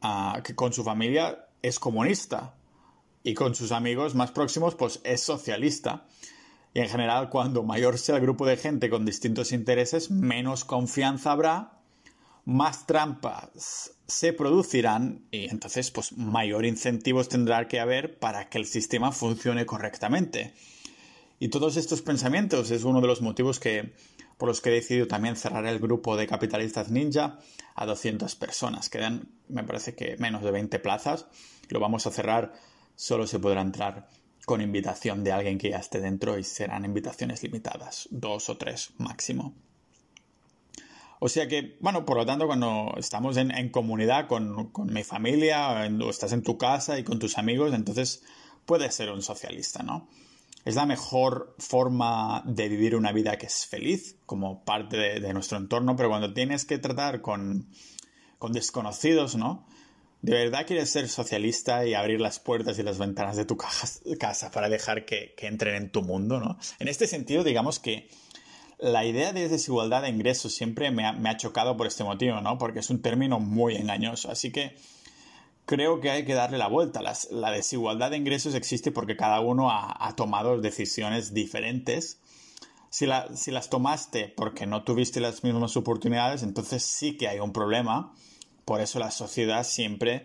ah, 0.00 0.40
que 0.44 0.54
con 0.54 0.72
su 0.72 0.84
familia 0.84 1.46
es 1.62 1.78
comunista 1.78 2.54
y 3.24 3.34
con 3.34 3.54
sus 3.54 3.72
amigos 3.72 4.14
más 4.14 4.30
próximos 4.30 4.74
pues 4.74 5.00
es 5.04 5.20
socialista. 5.22 6.06
Y 6.74 6.80
en 6.80 6.88
general 6.88 7.30
cuando 7.30 7.64
mayor 7.64 7.98
sea 7.98 8.16
el 8.16 8.22
grupo 8.22 8.46
de 8.46 8.56
gente 8.56 8.90
con 8.90 9.04
distintos 9.04 9.52
intereses, 9.52 10.10
menos 10.10 10.64
confianza 10.64 11.32
habrá, 11.32 11.77
más 12.48 12.86
trampas 12.86 13.92
se 14.06 14.32
producirán 14.32 15.26
y 15.30 15.50
entonces 15.50 15.90
pues 15.90 16.16
mayor 16.16 16.64
incentivos 16.64 17.28
tendrá 17.28 17.68
que 17.68 17.78
haber 17.78 18.18
para 18.18 18.48
que 18.48 18.56
el 18.56 18.64
sistema 18.64 19.12
funcione 19.12 19.66
correctamente. 19.66 20.54
Y 21.38 21.48
todos 21.48 21.76
estos 21.76 22.00
pensamientos 22.00 22.70
es 22.70 22.84
uno 22.84 23.02
de 23.02 23.06
los 23.06 23.20
motivos 23.20 23.60
que, 23.60 23.92
por 24.38 24.48
los 24.48 24.62
que 24.62 24.70
he 24.70 24.72
decidido 24.72 25.06
también 25.06 25.36
cerrar 25.36 25.66
el 25.66 25.78
grupo 25.78 26.16
de 26.16 26.26
capitalistas 26.26 26.90
ninja 26.90 27.38
a 27.74 27.84
200 27.84 28.34
personas. 28.36 28.88
Quedan, 28.88 29.28
me 29.48 29.62
parece 29.62 29.94
que 29.94 30.16
menos 30.16 30.42
de 30.42 30.50
20 30.50 30.78
plazas. 30.78 31.26
Lo 31.68 31.80
vamos 31.80 32.06
a 32.06 32.10
cerrar, 32.10 32.54
solo 32.96 33.26
se 33.26 33.38
podrá 33.38 33.60
entrar 33.60 34.08
con 34.46 34.62
invitación 34.62 35.22
de 35.22 35.32
alguien 35.32 35.58
que 35.58 35.68
ya 35.68 35.80
esté 35.80 36.00
dentro 36.00 36.38
y 36.38 36.44
serán 36.44 36.86
invitaciones 36.86 37.42
limitadas, 37.42 38.08
dos 38.10 38.48
o 38.48 38.56
tres 38.56 38.94
máximo. 38.96 39.67
O 41.20 41.28
sea 41.28 41.48
que, 41.48 41.76
bueno, 41.80 42.04
por 42.04 42.16
lo 42.16 42.26
tanto, 42.26 42.46
cuando 42.46 42.94
estamos 42.96 43.36
en, 43.36 43.70
comunidad 43.70 44.28
con, 44.28 44.70
mi 44.86 45.02
familia, 45.02 45.88
o 46.00 46.10
estás 46.10 46.32
en 46.32 46.42
tu 46.42 46.56
casa 46.58 46.98
y 46.98 47.04
con 47.04 47.18
tus 47.18 47.38
amigos, 47.38 47.74
entonces 47.74 48.22
puedes 48.66 48.94
ser 48.94 49.10
un 49.10 49.22
socialista, 49.22 49.82
¿no? 49.82 50.08
Es 50.64 50.74
la 50.74 50.86
mejor 50.86 51.54
forma 51.58 52.42
de 52.46 52.68
vivir 52.68 52.94
una 52.94 53.12
vida 53.12 53.38
que 53.38 53.46
es 53.46 53.66
feliz, 53.66 54.16
como 54.26 54.64
parte 54.64 54.96
de, 54.96 55.32
nuestro 55.32 55.58
entorno, 55.58 55.96
pero 55.96 56.08
cuando 56.08 56.34
tienes 56.34 56.64
que 56.64 56.78
tratar 56.78 57.20
con, 57.22 57.68
con 58.38 58.52
desconocidos, 58.52 59.34
¿no? 59.34 59.66
¿De 60.20 60.32
verdad 60.32 60.66
quieres 60.66 60.90
ser 60.90 61.08
socialista 61.08 61.86
y 61.86 61.94
abrir 61.94 62.20
las 62.20 62.40
puertas 62.40 62.78
y 62.78 62.82
las 62.82 62.98
ventanas 62.98 63.36
de 63.36 63.44
tu 63.44 63.56
casa 63.56 64.50
para 64.50 64.68
dejar 64.68 65.04
que, 65.04 65.32
que 65.36 65.46
entren 65.46 65.76
en 65.76 65.90
tu 65.90 66.02
mundo, 66.02 66.40
¿no? 66.40 66.58
En 66.80 66.88
este 66.88 67.06
sentido, 67.06 67.44
digamos 67.44 67.78
que 67.78 68.08
la 68.78 69.04
idea 69.04 69.32
de 69.32 69.48
desigualdad 69.48 70.02
de 70.02 70.08
ingresos 70.08 70.54
siempre 70.54 70.90
me 70.90 71.04
ha, 71.04 71.36
chocado 71.36 71.76
por 71.76 71.86
este 71.86 72.04
motivo, 72.04 72.40
¿no? 72.40 72.58
Porque 72.58 72.78
es 72.78 72.90
un 72.90 73.02
término 73.02 73.40
muy 73.40 73.76
engañoso. 73.76 74.30
Así 74.30 74.52
que 74.52 74.76
creo 75.66 76.00
que 76.00 76.10
hay 76.10 76.24
que 76.24 76.34
darle 76.34 76.58
la 76.58 76.68
vuelta. 76.68 77.02
la 77.02 77.50
desigualdad 77.50 78.12
de 78.12 78.16
ingresos 78.16 78.54
existe 78.54 78.92
porque 78.92 79.16
cada 79.16 79.40
uno 79.40 79.70
ha, 79.70 80.14
tomado 80.16 80.60
decisiones 80.60 81.34
diferentes. 81.34 82.20
Si, 82.90 83.06
si, 83.34 83.50
las 83.50 83.68
tomaste 83.68 84.32
porque 84.34 84.66
no 84.66 84.84
tuviste 84.84 85.20
las 85.20 85.44
mismas 85.44 85.76
oportunidades, 85.76 86.42
entonces 86.42 86.82
sí 86.84 87.16
que 87.16 87.28
hay 87.28 87.40
un 87.40 87.52
problema. 87.52 88.14
Por 88.64 88.80
eso 88.80 88.98
la 88.98 89.10
sociedad 89.10 89.64
siempre 89.64 90.24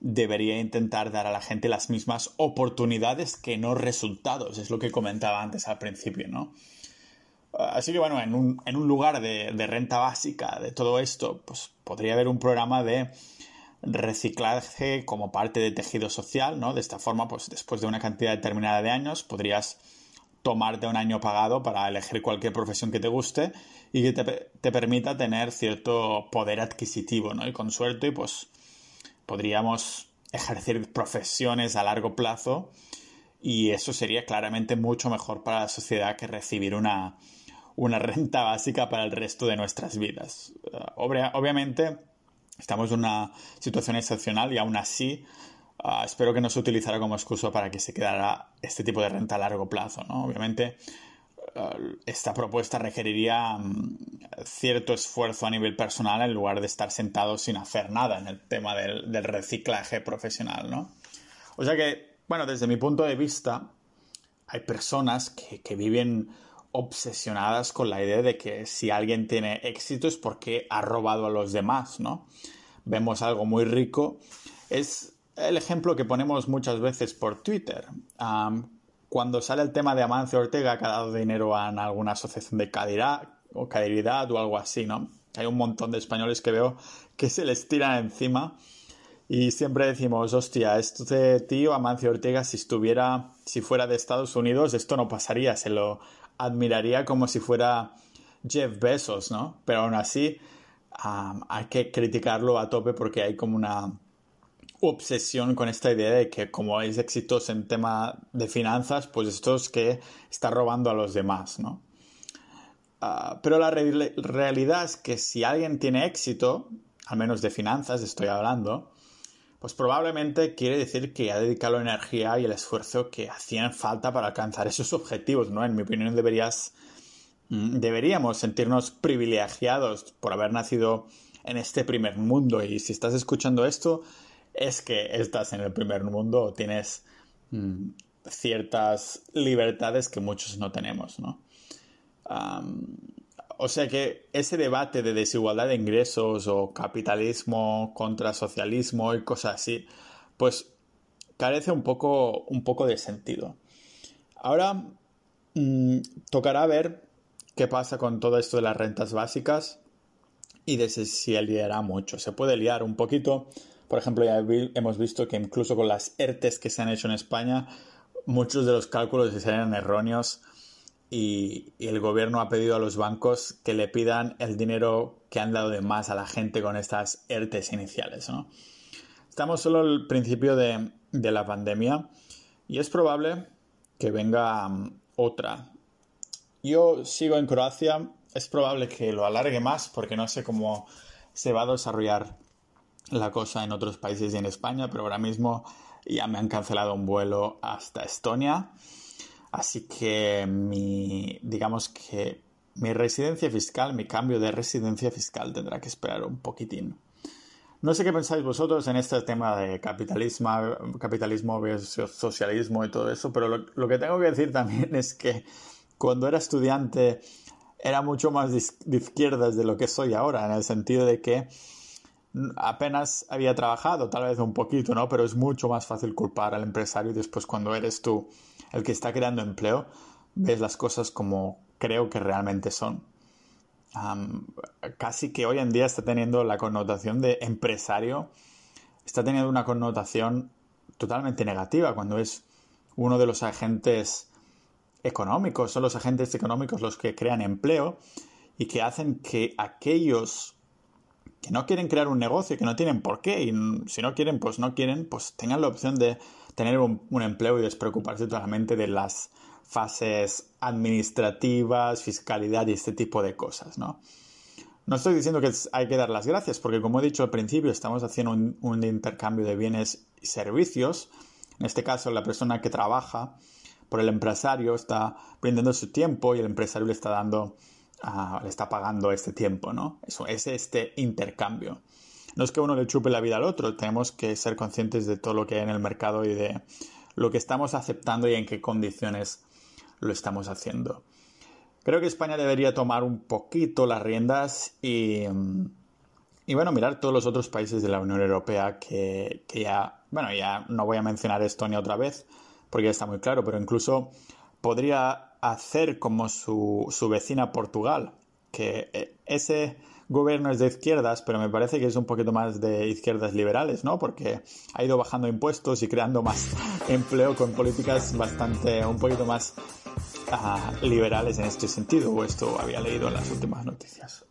debería 0.00 0.60
intentar 0.60 1.10
dar 1.10 1.26
a 1.26 1.32
la 1.32 1.40
gente 1.40 1.70
las 1.70 1.88
mismas 1.88 2.34
oportunidades 2.36 3.36
que 3.36 3.56
no 3.56 3.74
resultados. 3.74 4.58
Es 4.58 4.70
lo 4.70 4.78
que 4.78 4.90
comentaba 4.90 5.42
antes 5.42 5.66
al 5.66 5.78
principio, 5.78 6.28
¿no? 6.28 6.52
Así 7.58 7.92
que 7.92 7.98
bueno, 7.98 8.20
en 8.20 8.34
un, 8.34 8.60
en 8.66 8.76
un 8.76 8.86
lugar 8.86 9.20
de, 9.20 9.50
renta 9.66 9.98
básica 9.98 10.58
de 10.60 10.72
todo 10.72 10.98
esto, 10.98 11.42
pues 11.44 11.70
podría 11.84 12.12
haber 12.12 12.28
un 12.28 12.38
programa 12.38 12.82
de 12.82 13.10
reciclaje 13.82 15.04
como 15.04 15.32
parte 15.32 15.60
de 15.60 15.70
tejido 15.70 16.10
social, 16.10 16.60
¿no? 16.60 16.74
De 16.74 16.80
esta 16.80 16.98
forma, 16.98 17.28
pues 17.28 17.48
después 17.48 17.80
de 17.80 17.86
una 17.86 17.98
cantidad 17.98 18.32
determinada 18.32 18.82
de 18.82 18.90
años, 18.90 19.22
podrías 19.22 19.78
tomarte 20.42 20.86
un 20.86 20.96
año 20.96 21.20
pagado 21.20 21.62
para 21.62 21.88
elegir 21.88 22.20
cualquier 22.22 22.52
profesión 22.52 22.92
que 22.92 23.00
te 23.00 23.08
guste 23.08 23.52
y 23.92 24.02
que 24.02 24.12
te, 24.12 24.50
te 24.60 24.70
permita 24.70 25.16
tener 25.16 25.50
cierto 25.50 26.28
poder 26.30 26.60
adquisitivo, 26.60 27.32
¿no? 27.32 27.48
Y 27.48 27.52
con 27.52 27.70
suerte, 27.70 28.12
pues 28.12 28.48
podríamos 29.24 30.08
ejercer 30.32 30.92
profesiones 30.92 31.74
a 31.74 31.82
largo 31.82 32.14
plazo 32.14 32.70
y 33.40 33.70
eso 33.70 33.92
sería 33.92 34.26
claramente 34.26 34.76
mucho 34.76 35.08
mejor 35.08 35.42
para 35.42 35.60
la 35.60 35.68
sociedad 35.68 36.16
que 36.16 36.26
recibir 36.26 36.74
una, 36.74 37.16
una 37.76 37.98
renta 37.98 38.42
básica 38.42 38.88
para 38.88 39.04
el 39.04 39.12
resto 39.12 39.46
de 39.46 39.56
nuestras 39.56 39.98
vidas. 39.98 40.52
Eh, 40.72 40.78
obviamente, 40.96 41.98
estamos 42.58 42.90
en 42.90 43.00
una 43.00 43.32
situación 43.58 43.96
excepcional 43.96 44.52
y 44.52 44.58
aún 44.58 44.76
así 44.76 45.24
ah, 45.84 46.02
espero 46.04 46.34
que 46.34 46.40
no 46.40 46.50
se 46.50 46.58
utilizara 46.58 46.98
como 46.98 47.14
excusa 47.14 47.52
para 47.52 47.70
que 47.70 47.78
se 47.78 47.92
quedara 47.92 48.48
este 48.62 48.82
tipo 48.82 49.02
de 49.02 49.10
renta 49.10 49.36
a 49.36 49.38
largo 49.38 49.68
plazo. 49.68 50.02
¿no? 50.04 50.24
Obviamente, 50.24 50.78
eh, 51.54 51.96
esta 52.06 52.32
propuesta 52.32 52.78
requeriría 52.78 53.58
mm, 53.58 53.98
cierto 54.44 54.94
esfuerzo 54.94 55.46
a 55.46 55.50
nivel 55.50 55.76
personal 55.76 56.22
en 56.22 56.32
lugar 56.32 56.60
de 56.60 56.66
estar 56.66 56.90
sentado 56.90 57.36
sin 57.36 57.58
hacer 57.58 57.90
nada 57.90 58.18
en 58.18 58.26
el 58.26 58.40
tema 58.40 58.74
del, 58.74 59.22
reciclaje 59.22 60.00
profesional. 60.00 60.70
¿no? 60.70 60.90
O 61.56 61.64
sea 61.64 61.76
que, 61.76 62.16
bueno, 62.26 62.46
desde 62.46 62.66
mi 62.66 62.76
punto 62.76 63.02
de 63.02 63.16
vista, 63.16 63.70
hay 64.46 64.60
personas 64.60 65.28
que 65.28 65.76
viven 65.76 66.30
obsesionadas 66.76 67.72
con 67.72 67.90
la 67.90 68.02
idea 68.02 68.22
de 68.22 68.36
que 68.36 68.66
si 68.66 68.90
alguien 68.90 69.26
tiene 69.26 69.60
éxito 69.64 70.06
es 70.08 70.16
porque 70.16 70.66
ha 70.70 70.82
robado 70.82 71.26
a 71.26 71.30
los 71.30 71.52
demás, 71.52 72.00
¿no? 72.00 72.26
Vemos 72.84 73.22
algo 73.22 73.46
muy 73.46 73.64
rico. 73.64 74.18
Es 74.68 75.14
el 75.36 75.56
ejemplo 75.56 75.96
que 75.96 76.04
ponemos 76.04 76.48
muchas 76.48 76.80
veces 76.80 77.14
por 77.14 77.42
Twitter. 77.42 77.86
cuando 79.08 79.40
sale 79.40 79.62
el 79.62 79.72
tema 79.72 79.94
de 79.94 80.02
Amancio 80.02 80.38
Ortega 80.38 80.78
que 80.78 80.84
ha 80.84 80.88
dado 80.88 81.12
dinero 81.12 81.56
a 81.56 81.68
alguna 81.68 82.12
asociación 82.12 82.58
de 82.58 82.70
caridad 82.70 83.28
o 83.54 83.68
caridad 83.68 84.30
o 84.30 84.38
algo 84.38 84.58
así, 84.58 84.84
¿no? 84.84 85.08
Hay 85.36 85.46
un 85.46 85.56
montón 85.56 85.90
de 85.90 85.98
españoles 85.98 86.42
que 86.42 86.50
veo 86.50 86.76
que 87.16 87.30
se 87.30 87.44
les 87.44 87.68
tiran 87.68 88.04
encima 88.04 88.56
y 89.28 89.50
siempre 89.50 89.86
decimos, 89.86 90.34
hostia, 90.34 90.78
este 90.78 91.40
tío, 91.40 91.74
Amancio 91.74 92.10
Ortega, 92.10 92.44
si 92.44 92.56
estuviera, 92.56 93.32
si 93.44 93.60
fuera 93.60 93.88
de 93.88 93.96
Estados 93.96 94.36
Unidos, 94.36 94.72
esto 94.72 94.96
no 94.96 95.08
pasaría, 95.08 95.56
se 95.56 95.68
lo 95.68 95.98
admiraría 96.38 97.04
como 97.04 97.26
si 97.28 97.40
fuera 97.40 97.94
Jeff 98.48 98.78
Bezos, 98.78 99.30
¿no? 99.30 99.60
Pero 99.64 99.80
aún 99.80 99.94
así 99.94 100.38
hay 100.98 101.66
que 101.66 101.90
criticarlo 101.90 102.58
a 102.58 102.70
tope 102.70 102.94
porque 102.94 103.22
hay 103.22 103.36
como 103.36 103.56
una 103.56 103.98
obsesión 104.80 105.54
con 105.54 105.68
esta 105.68 105.90
idea 105.92 106.10
de 106.10 106.30
que 106.30 106.50
como 106.50 106.80
es 106.80 106.98
exitoso 106.98 107.52
en 107.52 107.66
tema 107.66 108.18
de 108.32 108.46
finanzas, 108.46 109.06
pues 109.06 109.28
esto 109.28 109.56
es 109.56 109.68
que 109.68 110.00
está 110.30 110.50
robando 110.50 110.90
a 110.90 110.94
los 110.94 111.14
demás, 111.14 111.58
¿no? 111.58 111.82
Ah, 113.00 113.40
pero 113.42 113.58
la 113.58 113.70
realidad 113.70 114.84
es 114.84 114.96
que 114.96 115.18
si 115.18 115.44
alguien 115.44 115.78
tiene 115.78 116.06
éxito, 116.06 116.70
al 117.06 117.18
menos 117.18 117.42
de 117.42 117.50
finanzas 117.50 118.02
estoy 118.02 118.28
hablando, 118.28 118.90
pues 119.58 119.74
probablemente 119.74 120.54
quiere 120.54 120.78
decir 120.78 121.12
que 121.12 121.32
ha 121.32 121.40
dedicado 121.40 121.76
la 121.76 121.82
energía 121.82 122.38
y 122.38 122.44
el 122.44 122.52
esfuerzo 122.52 123.10
que 123.10 123.28
hacían 123.28 123.72
falta 123.72 124.12
para 124.12 124.28
alcanzar 124.28 124.66
esos 124.66 124.92
objetivos, 124.92 125.50
¿no? 125.50 125.64
En 125.64 125.74
mi 125.74 125.82
opinión 125.82 126.14
deberías, 126.14 126.74
mm, 127.48 127.78
deberíamos 127.78 128.38
sentirnos 128.38 128.90
privilegiados 128.90 130.14
por 130.20 130.32
haber 130.32 130.52
nacido 130.52 131.06
en 131.44 131.56
este 131.56 131.84
primer 131.84 132.16
mundo 132.16 132.62
y 132.62 132.78
si 132.80 132.92
estás 132.92 133.14
escuchando 133.14 133.66
esto 133.66 134.02
es 134.52 134.82
que 134.82 135.16
estás 135.16 135.52
en 135.52 135.60
el 135.60 135.72
primer 135.72 136.02
mundo 136.04 136.52
tienes 136.52 137.04
mm, 137.50 137.90
ciertas 138.28 139.22
libertades 139.32 140.08
que 140.08 140.20
muchos 140.20 140.58
no 140.58 140.72
tenemos, 140.72 141.18
¿no? 141.18 141.40
O 143.58 143.68
sea 143.68 143.88
que 143.88 144.28
ese 144.32 144.56
debate 144.56 145.02
de 145.02 145.14
desigualdad 145.14 145.68
de 145.68 145.74
ingresos 145.74 146.46
o 146.46 146.72
capitalismo 146.72 147.92
contra 147.94 148.34
socialismo 148.34 149.14
y 149.14 149.24
cosas 149.24 149.54
así, 149.54 149.86
pues 150.36 150.72
carece 151.36 151.72
un 151.72 151.82
poco, 151.82 152.44
un 152.48 152.64
poco 152.64 152.86
de 152.86 152.98
sentido. 152.98 153.56
Ahora 154.36 154.84
mm, 155.54 155.98
tocará 156.30 156.66
ver 156.66 157.02
qué 157.54 157.66
pasa 157.66 157.96
con 157.96 158.20
todo 158.20 158.38
esto 158.38 158.58
de 158.58 158.62
las 158.62 158.76
rentas 158.76 159.12
básicas 159.12 159.80
y 160.66 160.76
de 160.76 160.90
si 160.90 161.06
se 161.06 161.40
liará 161.40 161.80
mucho. 161.80 162.18
Se 162.18 162.32
puede 162.32 162.56
liar 162.56 162.82
un 162.82 162.94
poquito. 162.94 163.48
Por 163.88 163.98
ejemplo, 163.98 164.24
ya 164.24 164.44
hemos 164.74 164.98
visto 164.98 165.28
que 165.28 165.36
incluso 165.36 165.76
con 165.76 165.88
las 165.88 166.14
ERTES 166.18 166.58
que 166.58 166.70
se 166.70 166.82
han 166.82 166.88
hecho 166.88 167.06
en 167.08 167.14
España, 167.14 167.68
muchos 168.26 168.66
de 168.66 168.72
los 168.72 168.86
cálculos 168.86 169.32
serían 169.40 169.72
erróneos 169.72 170.42
y, 171.10 171.72
el 171.78 172.00
gobierno 172.00 172.40
ha 172.40 172.48
pedido 172.48 172.76
a 172.76 172.78
los 172.78 172.96
bancos 172.96 173.54
que 173.64 173.74
le 173.74 173.88
pidan 173.88 174.36
el 174.38 174.56
dinero 174.56 175.20
que 175.30 175.40
han 175.40 175.52
dado 175.52 175.70
de 175.70 175.80
más 175.80 176.10
a 176.10 176.14
la 176.14 176.26
gente 176.26 176.62
con 176.62 176.76
estas 176.76 177.24
ERTES 177.28 177.72
iniciales. 177.72 178.28
¿no? 178.28 178.48
Estamos 179.28 179.60
solo 179.60 179.80
al 179.80 180.06
principio 180.06 180.56
de, 180.56 180.90
de 181.12 181.30
la 181.32 181.46
pandemia 181.46 182.08
y 182.68 182.78
es 182.78 182.90
probable 182.90 183.46
que 183.98 184.10
venga 184.10 184.68
mm, 184.68 185.00
otra. 185.16 185.72
Yo 186.62 187.04
sigo 187.04 187.36
en 187.36 187.46
Croacia, 187.46 188.10
es 188.34 188.48
probable 188.48 188.88
que 188.88 189.12
lo 189.12 189.24
alargue 189.24 189.60
más 189.60 189.88
porque 189.88 190.16
no 190.16 190.26
sé 190.28 190.42
cómo 190.42 190.86
se 191.32 191.52
va 191.52 191.62
a 191.62 191.66
desarrollar 191.66 192.36
la 193.10 193.30
cosa 193.30 193.62
en 193.62 193.72
otros 193.72 193.98
países 193.98 194.34
y 194.34 194.36
en 194.36 194.46
España, 194.46 194.88
pero 194.90 195.04
ahora 195.04 195.18
mismo 195.18 195.64
ya 196.04 196.26
me 196.26 196.38
han 196.38 196.48
cancelado 196.48 196.94
un 196.94 197.06
vuelo 197.06 197.58
hasta 197.62 198.02
Estonia. 198.02 198.70
Así 199.56 199.86
que 199.88 200.46
mi, 200.46 201.38
digamos 201.42 201.88
que 201.88 202.42
mi 202.74 202.92
residencia 202.92 203.50
fiscal, 203.50 203.94
mi 203.94 204.06
cambio 204.06 204.38
de 204.38 204.52
residencia 204.52 205.10
fiscal 205.10 205.54
tendrá 205.54 205.80
que 205.80 205.88
esperar 205.88 206.24
un 206.24 206.36
poquitín. 206.36 206.98
No 207.80 207.94
sé 207.94 208.04
qué 208.04 208.12
pensáis 208.12 208.44
vosotros 208.44 208.86
en 208.86 208.96
este 208.96 209.18
tema 209.22 209.56
de 209.56 209.80
capitalismo, 209.80 210.50
capitalismo 211.00 211.58
versus 211.58 212.10
socialismo 212.10 212.84
y 212.84 212.90
todo 212.90 213.10
eso, 213.10 213.32
pero 213.32 213.48
lo, 213.48 213.88
que 213.88 213.96
tengo 213.96 214.18
que 214.18 214.26
decir 214.26 214.52
también 214.52 214.94
es 214.94 215.14
que 215.14 215.46
cuando 215.96 216.28
era 216.28 216.36
estudiante 216.36 217.20
era 217.78 218.02
mucho 218.02 218.30
más 218.30 218.52
de 218.52 218.96
izquierdas 218.98 219.56
de 219.56 219.64
lo 219.64 219.78
que 219.78 219.88
soy 219.88 220.12
ahora, 220.12 220.44
en 220.44 220.52
el 220.52 220.64
sentido 220.64 221.06
de 221.06 221.22
que 221.22 221.48
apenas 222.56 223.24
había 223.30 223.54
trabajado, 223.54 224.10
tal 224.10 224.24
vez 224.24 224.38
un 224.38 224.52
poquito, 224.52 224.94
¿no? 224.94 225.08
Pero 225.08 225.24
es 225.24 225.34
mucho 225.34 225.70
más 225.70 225.86
fácil 225.86 226.14
culpar 226.14 226.54
al 226.54 226.62
empresario 226.62 227.14
después 227.14 227.46
cuando 227.46 227.74
eres 227.74 228.02
tú 228.02 228.28
el 228.72 228.82
que 228.82 228.92
está 228.92 229.12
creando 229.12 229.42
empleo, 229.42 229.86
ves 230.34 230.60
las 230.60 230.76
cosas 230.76 231.10
como 231.10 231.58
creo 231.78 232.10
que 232.10 232.20
realmente 232.20 232.70
son. 232.70 233.02
casi 234.98 235.32
que 235.32 235.46
hoy 235.46 235.58
en 235.58 235.70
día 235.70 235.86
está 235.86 236.02
teniendo 236.02 236.44
la 236.44 236.58
connotación 236.58 237.20
de 237.20 237.38
empresario, 237.40 238.30
está 239.04 239.24
teniendo 239.24 239.48
una 239.48 239.64
connotación 239.64 240.50
totalmente 240.98 241.44
negativa 241.44 241.94
cuando 241.94 242.18
es 242.18 242.44
uno 242.96 243.18
de 243.18 243.26
los 243.26 243.42
agentes 243.42 244.28
económicos, 245.02 245.72
son 245.72 245.82
los 245.82 245.96
agentes 245.96 246.34
económicos 246.34 246.80
los 246.80 246.96
que 246.96 247.14
crean 247.14 247.40
empleo 247.40 247.98
y 248.58 248.66
que 248.66 248.82
hacen 248.82 249.16
que 249.16 249.54
aquellos 249.58 250.56
que 251.40 251.50
no 251.50 251.66
quieren 251.66 251.88
crear 251.88 252.08
un 252.08 252.18
negocio, 252.18 252.58
que 252.58 252.64
no 252.64 252.74
tienen 252.74 253.02
por 253.02 253.20
qué, 253.20 253.42
y 253.42 253.52
si 253.86 254.02
no 254.02 254.14
quieren, 254.14 254.40
pues 254.40 254.58
no 254.58 254.74
quieren, 254.74 255.08
pues 255.08 255.34
tengan 255.36 255.60
la 255.60 255.68
opción 255.68 255.96
de 255.96 256.18
tener 256.56 256.78
un, 256.78 257.22
empleo 257.22 257.58
y 257.58 257.62
despreocuparse 257.62 258.26
totalmente 258.26 258.74
de 258.76 258.88
las 258.88 259.30
fases 259.62 260.50
administrativas, 260.58 262.02
fiscalidad 262.02 262.66
y 262.66 262.72
este 262.72 262.92
tipo 262.92 263.22
de 263.22 263.36
cosas, 263.36 263.78
¿no? 263.78 264.00
No 264.86 264.96
estoy 264.96 265.14
diciendo 265.14 265.40
que 265.40 265.52
hay 265.72 265.88
que 265.88 265.96
dar 265.96 266.08
las 266.08 266.26
gracias, 266.26 266.58
porque 266.58 266.80
como 266.80 267.00
he 267.00 267.02
dicho 267.02 267.22
al 267.22 267.30
principio, 267.30 267.70
estamos 267.70 268.02
haciendo 268.02 268.32
un, 268.32 268.84
intercambio 268.84 269.44
de 269.44 269.56
bienes 269.56 270.06
y 270.20 270.26
servicios. 270.26 271.10
En 271.58 271.66
este 271.66 271.84
caso, 271.84 272.10
la 272.10 272.22
persona 272.22 272.60
que 272.60 272.70
trabaja 272.70 273.36
por 273.88 274.00
el 274.00 274.08
empresario 274.08 274.74
está 274.74 275.16
brindando 275.42 275.72
su 275.72 275.90
tiempo 275.90 276.34
y 276.34 276.38
el 276.38 276.46
empresario 276.46 276.86
le 276.86 276.92
está 276.92 277.10
dando 277.10 277.56
le 278.42 278.48
está 278.48 278.68
pagando 278.68 279.10
este 279.10 279.32
tiempo, 279.32 279.72
¿no? 279.72 279.98
Eso 280.06 280.26
es 280.26 280.46
este 280.46 280.92
intercambio. 280.96 281.80
No 282.36 282.44
es 282.44 282.52
que 282.52 282.60
uno 282.60 282.76
le 282.76 282.86
chupe 282.86 283.10
la 283.10 283.20
vida 283.20 283.36
al 283.36 283.44
otro, 283.44 283.76
tenemos 283.76 284.12
que 284.12 284.36
ser 284.36 284.56
conscientes 284.56 285.06
de 285.06 285.16
todo 285.16 285.34
lo 285.34 285.46
que 285.46 285.56
hay 285.56 285.62
en 285.62 285.70
el 285.70 285.80
mercado 285.80 286.24
y 286.24 286.34
de 286.34 286.60
lo 287.14 287.30
que 287.30 287.38
estamos 287.38 287.74
aceptando 287.74 288.28
y 288.28 288.34
en 288.34 288.46
qué 288.46 288.60
condiciones 288.60 289.42
lo 290.00 290.12
estamos 290.12 290.48
haciendo. 290.48 291.02
Creo 291.82 292.00
que 292.00 292.06
España 292.06 292.36
debería 292.36 292.74
tomar 292.74 293.02
un 293.04 293.20
poquito 293.20 293.86
las 293.86 294.02
riendas 294.02 294.74
y, 294.82 295.24
y 296.46 296.54
bueno, 296.54 296.72
mirar 296.72 297.00
todos 297.00 297.14
los 297.14 297.26
otros 297.26 297.48
países 297.48 297.82
de 297.82 297.88
la 297.88 298.00
Unión 298.00 298.20
Europea 298.20 298.78
que, 298.78 299.44
que 299.48 299.60
ya, 299.62 300.04
bueno, 300.10 300.32
ya 300.34 300.66
no 300.68 300.84
voy 300.84 300.98
a 300.98 301.02
mencionar 301.02 301.42
Estonia 301.42 301.78
otra 301.78 301.96
vez 301.96 302.26
porque 302.70 302.86
ya 302.86 302.90
está 302.90 303.06
muy 303.06 303.20
claro, 303.20 303.44
pero 303.44 303.58
incluso 303.58 304.10
podría 304.60 305.32
hacer 305.40 305.98
como 305.98 306.28
su, 306.28 306.86
su 306.90 307.08
vecina 307.08 307.52
Portugal, 307.52 308.12
que 308.50 308.90
eh, 308.92 309.16
ese 309.26 309.76
gobierno 310.08 310.50
es 310.50 310.58
de 310.58 310.66
izquierdas, 310.66 311.22
pero 311.22 311.38
me 311.38 311.48
parece 311.48 311.78
que 311.78 311.86
es 311.86 311.96
un 311.96 312.04
poquito 312.04 312.32
más 312.32 312.60
de 312.60 312.88
izquierdas 312.88 313.34
liberales, 313.34 313.84
¿no? 313.84 313.98
Porque 313.98 314.40
ha 314.74 314.84
ido 314.84 314.96
bajando 314.96 315.28
impuestos 315.28 315.82
y 315.82 315.88
creando 315.88 316.22
más 316.22 316.48
empleo 316.88 317.34
con 317.34 317.52
políticas 317.52 318.16
bastante, 318.16 318.84
un 318.84 318.98
poquito 318.98 319.24
más 319.26 319.54
ah, 320.30 320.72
liberales 320.82 321.38
en 321.38 321.46
este 321.46 321.68
sentido, 321.68 322.12
o 322.12 322.24
esto 322.24 322.56
había 322.60 322.80
leído 322.80 323.08
en 323.08 323.14
las 323.14 323.30
últimas 323.30 323.64
noticias. 323.64 324.24